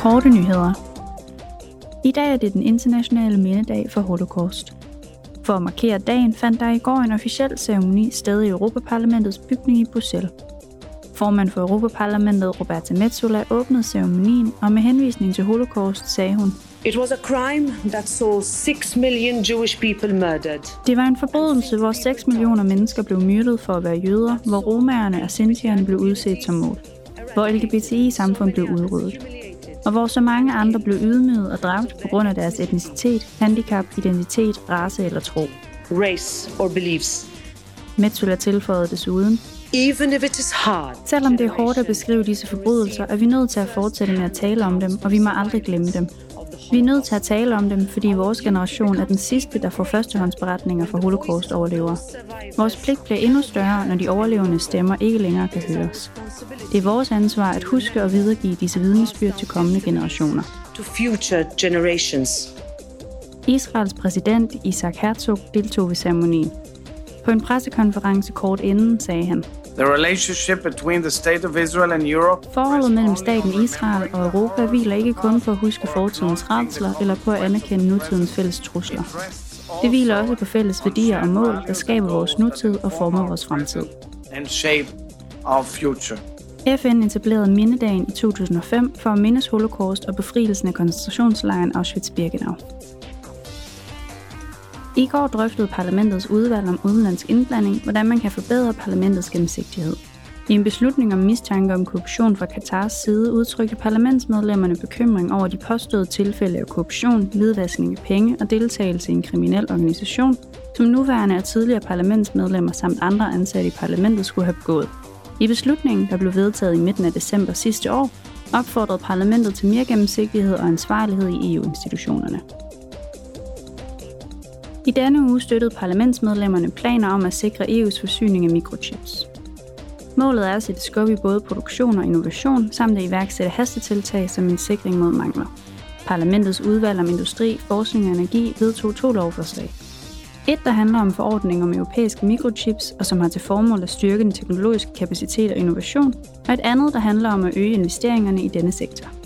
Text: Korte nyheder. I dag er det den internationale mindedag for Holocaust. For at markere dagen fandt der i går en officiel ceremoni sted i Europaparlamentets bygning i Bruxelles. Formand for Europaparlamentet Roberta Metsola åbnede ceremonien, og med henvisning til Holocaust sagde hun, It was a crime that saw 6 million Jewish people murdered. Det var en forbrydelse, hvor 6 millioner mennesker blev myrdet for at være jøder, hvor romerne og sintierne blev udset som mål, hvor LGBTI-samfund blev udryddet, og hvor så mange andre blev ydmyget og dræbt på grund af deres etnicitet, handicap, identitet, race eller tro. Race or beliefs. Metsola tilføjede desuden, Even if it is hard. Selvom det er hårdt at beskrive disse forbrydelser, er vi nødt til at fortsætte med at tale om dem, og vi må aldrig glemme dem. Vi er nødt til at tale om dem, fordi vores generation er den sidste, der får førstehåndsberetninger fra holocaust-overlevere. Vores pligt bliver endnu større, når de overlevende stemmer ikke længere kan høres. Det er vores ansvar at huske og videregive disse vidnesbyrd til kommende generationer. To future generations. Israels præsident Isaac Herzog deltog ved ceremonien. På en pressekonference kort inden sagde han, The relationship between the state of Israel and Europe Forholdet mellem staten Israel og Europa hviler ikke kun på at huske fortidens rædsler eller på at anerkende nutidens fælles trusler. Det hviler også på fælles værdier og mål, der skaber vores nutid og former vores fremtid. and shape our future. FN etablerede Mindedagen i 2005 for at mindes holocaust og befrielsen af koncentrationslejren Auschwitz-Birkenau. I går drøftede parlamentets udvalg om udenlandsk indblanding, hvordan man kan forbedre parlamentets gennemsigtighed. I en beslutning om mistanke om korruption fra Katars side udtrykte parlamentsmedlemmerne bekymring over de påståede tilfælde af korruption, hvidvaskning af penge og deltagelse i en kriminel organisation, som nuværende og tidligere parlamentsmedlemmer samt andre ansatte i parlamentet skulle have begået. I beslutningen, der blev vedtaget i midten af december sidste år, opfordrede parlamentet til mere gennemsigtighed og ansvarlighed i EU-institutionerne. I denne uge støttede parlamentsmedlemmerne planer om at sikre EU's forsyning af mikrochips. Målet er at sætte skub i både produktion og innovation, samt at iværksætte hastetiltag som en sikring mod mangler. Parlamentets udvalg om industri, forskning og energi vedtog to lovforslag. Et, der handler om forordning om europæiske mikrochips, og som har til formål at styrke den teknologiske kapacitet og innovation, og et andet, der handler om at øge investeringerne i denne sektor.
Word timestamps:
Korte 0.00 0.28
nyheder. 0.28 0.72
I 2.04 2.12
dag 2.12 2.32
er 2.32 2.36
det 2.36 2.52
den 2.52 2.62
internationale 2.62 3.38
mindedag 3.38 3.86
for 3.90 4.00
Holocaust. 4.00 4.72
For 5.44 5.52
at 5.52 5.62
markere 5.62 5.98
dagen 5.98 6.34
fandt 6.34 6.60
der 6.60 6.70
i 6.70 6.78
går 6.78 6.96
en 6.96 7.12
officiel 7.12 7.58
ceremoni 7.58 8.10
sted 8.10 8.42
i 8.42 8.48
Europaparlamentets 8.48 9.38
bygning 9.38 9.78
i 9.78 9.84
Bruxelles. 9.92 10.30
Formand 11.14 11.50
for 11.50 11.60
Europaparlamentet 11.60 12.60
Roberta 12.60 12.94
Metsola 12.94 13.44
åbnede 13.50 13.82
ceremonien, 13.82 14.52
og 14.60 14.72
med 14.72 14.82
henvisning 14.82 15.34
til 15.34 15.44
Holocaust 15.44 16.14
sagde 16.14 16.34
hun, 16.34 16.52
It 16.84 16.98
was 16.98 17.12
a 17.12 17.16
crime 17.22 17.68
that 17.88 18.08
saw 18.08 18.40
6 18.40 18.96
million 18.96 19.44
Jewish 19.50 19.80
people 19.80 20.12
murdered. 20.12 20.60
Det 20.86 20.96
var 20.96 21.04
en 21.04 21.16
forbrydelse, 21.16 21.76
hvor 21.76 21.92
6 21.92 22.26
millioner 22.26 22.62
mennesker 22.62 23.02
blev 23.02 23.20
myrdet 23.20 23.60
for 23.60 23.72
at 23.72 23.84
være 23.84 23.96
jøder, 23.96 24.36
hvor 24.44 24.58
romerne 24.58 25.22
og 25.22 25.30
sintierne 25.30 25.84
blev 25.86 25.98
udset 25.98 26.38
som 26.44 26.54
mål, 26.54 26.78
hvor 27.34 27.48
LGBTI-samfund 27.48 28.52
blev 28.52 28.70
udryddet, 28.70 29.39
og 29.84 29.92
hvor 29.92 30.06
så 30.06 30.20
mange 30.20 30.52
andre 30.52 30.80
blev 30.80 30.96
ydmyget 30.96 31.52
og 31.52 31.58
dræbt 31.58 31.94
på 32.02 32.08
grund 32.08 32.28
af 32.28 32.34
deres 32.34 32.60
etnicitet, 32.60 33.26
handicap, 33.38 33.86
identitet, 33.98 34.60
race 34.70 35.04
eller 35.04 35.20
tro. 35.20 35.48
Race 35.90 36.50
or 36.58 36.68
beliefs. 36.68 37.26
Metsola 37.96 38.36
tilføjede 38.36 38.88
desuden, 38.88 39.40
Even 39.74 40.12
if 40.12 40.22
it 40.22 40.38
is 40.38 40.50
hard. 40.50 40.98
Selvom 41.06 41.36
det 41.36 41.46
er 41.46 41.50
hårdt 41.50 41.78
at 41.78 41.86
beskrive 41.86 42.22
disse 42.22 42.46
forbrydelser, 42.46 43.06
er 43.08 43.16
vi 43.16 43.26
nødt 43.26 43.50
til 43.50 43.60
at 43.60 43.68
fortsætte 43.68 44.12
med 44.12 44.24
at 44.24 44.32
tale 44.32 44.64
om 44.64 44.80
dem, 44.80 44.98
og 45.04 45.10
vi 45.10 45.18
må 45.18 45.30
aldrig 45.36 45.62
glemme 45.62 45.86
dem. 45.86 46.08
Vi 46.72 46.78
er 46.78 46.82
nødt 46.82 47.04
til 47.04 47.14
at 47.14 47.22
tale 47.22 47.56
om 47.56 47.68
dem, 47.68 47.88
fordi 47.88 48.12
vores 48.12 48.40
generation 48.40 48.96
er 48.96 49.04
den 49.04 49.16
sidste, 49.16 49.58
der 49.58 49.70
får 49.70 49.84
førstehåndsberetninger 49.84 50.86
fra 50.86 50.98
holocaust-overlevere. 51.02 51.96
Vores 52.56 52.76
pligt 52.76 53.04
bliver 53.04 53.18
endnu 53.18 53.42
større, 53.42 53.88
når 53.88 53.94
de 53.94 54.08
overlevende 54.08 54.60
stemmer 54.60 54.96
ikke 55.00 55.18
længere 55.18 55.48
kan 55.48 55.62
høres. 55.62 56.12
Det 56.72 56.78
er 56.78 56.82
vores 56.82 57.10
ansvar 57.12 57.52
at 57.52 57.64
huske 57.64 58.02
og 58.02 58.12
videregive 58.12 58.54
disse 58.54 58.80
vidnesbyrd 58.80 59.38
til 59.38 59.48
kommende 59.48 59.80
generationer. 59.80 60.42
To 60.76 60.82
future 60.82 61.44
generations. 61.60 62.54
Israels 63.46 63.94
præsident 63.94 64.52
Isaac 64.64 64.96
Herzog 64.96 65.38
deltog 65.54 65.88
ved 65.88 65.96
ceremonien. 65.96 66.52
På 67.24 67.30
en 67.30 67.40
pressekonference 67.40 68.32
kort 68.32 68.60
inden 68.60 69.00
sagde 69.00 69.26
han, 69.26 69.44
The 69.76 69.86
relationship 69.94 70.62
between 70.62 71.00
the 71.02 71.10
state 71.10 71.44
of 71.44 71.56
Israel 71.56 71.92
and 71.92 72.02
Europe 72.02 72.46
Forholdet 72.54 72.92
mellem 72.92 73.16
staten 73.16 73.62
Israel 73.64 74.10
og 74.12 74.26
Europa 74.26 74.66
hviler 74.66 74.96
ikke 74.96 75.12
kun 75.14 75.40
på 75.40 75.50
at 75.50 75.56
huske 75.56 75.86
fortidens 75.86 76.50
rædsler 76.50 76.92
eller 77.00 77.14
på 77.14 77.30
at 77.30 77.42
anerkende 77.42 77.88
nutidens 77.88 78.34
fælles 78.34 78.60
trusler. 78.60 79.02
Det 79.82 79.90
hviler 79.90 80.16
også 80.16 80.34
på 80.34 80.44
fælles 80.44 80.84
værdier 80.84 81.20
og 81.20 81.28
mål, 81.28 81.54
der 81.66 81.72
skaber 81.72 82.08
vores 82.12 82.38
nutid 82.38 82.76
og 82.82 82.92
former 82.92 83.26
vores 83.26 83.46
fremtid. 83.46 83.82
and 84.32 84.46
shape 84.46 84.88
our 85.44 85.62
future. 85.62 86.18
FN 86.76 87.02
etablerede 87.02 87.50
Mindedagen 87.50 88.06
i 88.08 88.12
2005 88.12 88.94
for 88.98 89.10
at 89.10 89.18
mindes 89.18 89.46
holocaust 89.46 90.04
og 90.04 90.16
befrielsen 90.16 90.68
af 90.68 90.74
koncentrationslejren 90.74 91.72
Auschwitz-Birkenau. 91.76 92.54
I 95.00 95.06
går 95.06 95.26
drøftede 95.26 95.68
parlamentets 95.68 96.30
udvalg 96.30 96.68
om 96.68 96.80
udenlandsk 96.84 97.30
indblanding, 97.30 97.82
hvordan 97.82 98.06
man 98.06 98.20
kan 98.20 98.30
forbedre 98.30 98.74
parlamentets 98.74 99.30
gennemsigtighed. 99.30 99.96
I 100.48 100.52
en 100.54 100.64
beslutning 100.64 101.12
om 101.12 101.18
mistanke 101.18 101.74
om 101.74 101.84
korruption 101.84 102.36
fra 102.36 102.46
Katars 102.46 102.92
side 102.92 103.32
udtrykte 103.32 103.76
parlamentsmedlemmerne 103.76 104.76
bekymring 104.76 105.32
over 105.32 105.48
de 105.48 105.56
påståede 105.56 106.06
tilfælde 106.06 106.58
af 106.58 106.66
korruption, 106.66 107.30
hvidvaskning 107.34 107.98
af 107.98 108.04
penge 108.04 108.36
og 108.40 108.50
deltagelse 108.50 109.12
i 109.12 109.14
en 109.14 109.22
kriminel 109.22 109.72
organisation, 109.72 110.36
som 110.76 110.86
nuværende 110.86 111.36
og 111.36 111.44
tidligere 111.44 111.80
parlamentsmedlemmer 111.80 112.72
samt 112.72 112.98
andre 113.00 113.34
ansatte 113.34 113.68
i 113.68 113.72
parlamentet 113.78 114.26
skulle 114.26 114.44
have 114.44 114.54
begået. 114.54 114.88
I 115.40 115.46
beslutningen, 115.46 116.08
der 116.10 116.16
blev 116.16 116.34
vedtaget 116.34 116.74
i 116.74 116.80
midten 116.80 117.04
af 117.04 117.12
december 117.12 117.52
sidste 117.52 117.92
år, 117.92 118.10
opfordrede 118.54 118.98
parlamentet 118.98 119.54
til 119.54 119.68
mere 119.68 119.84
gennemsigtighed 119.84 120.54
og 120.54 120.66
ansvarlighed 120.66 121.28
i 121.28 121.54
EU-institutionerne. 121.54 122.40
I 124.86 124.90
denne 124.90 125.30
uge 125.30 125.40
støttede 125.40 125.74
parlamentsmedlemmerne 125.76 126.70
planer 126.70 127.08
om 127.08 127.24
at 127.26 127.34
sikre 127.34 127.70
EU's 127.70 128.00
forsyning 128.00 128.44
af 128.44 128.50
mikrochips. 128.50 129.26
Målet 130.16 130.48
er 130.48 130.52
at 130.52 130.62
sætte 130.62 130.80
skub 130.80 131.08
i 131.08 131.16
både 131.22 131.40
produktion 131.40 131.98
og 131.98 132.04
innovation, 132.04 132.72
samt 132.72 132.98
at 132.98 133.04
iværksætte 133.04 133.50
hastetiltag 133.50 134.30
som 134.30 134.48
en 134.48 134.58
sikring 134.58 134.98
mod 134.98 135.12
mangler. 135.12 135.60
Parlamentets 136.06 136.60
udvalg 136.60 137.00
om 137.00 137.08
industri, 137.08 137.56
forskning 137.58 138.06
og 138.06 138.12
energi 138.12 138.56
vedtog 138.58 138.94
to 138.94 139.12
lovforslag. 139.12 139.70
Et, 140.48 140.58
der 140.64 140.70
handler 140.70 141.00
om 141.00 141.12
forordning 141.12 141.62
om 141.62 141.74
europæiske 141.74 142.26
mikrochips, 142.26 142.94
og 142.98 143.06
som 143.06 143.20
har 143.20 143.28
til 143.28 143.40
formål 143.40 143.82
at 143.82 143.90
styrke 143.90 144.24
den 144.24 144.32
teknologiske 144.32 144.92
kapacitet 144.92 145.50
og 145.50 145.56
innovation, 145.56 146.14
og 146.48 146.54
et 146.54 146.60
andet, 146.60 146.92
der 146.92 146.98
handler 146.98 147.30
om 147.30 147.44
at 147.44 147.56
øge 147.56 147.72
investeringerne 147.72 148.42
i 148.42 148.48
denne 148.48 148.72
sektor. 148.72 149.19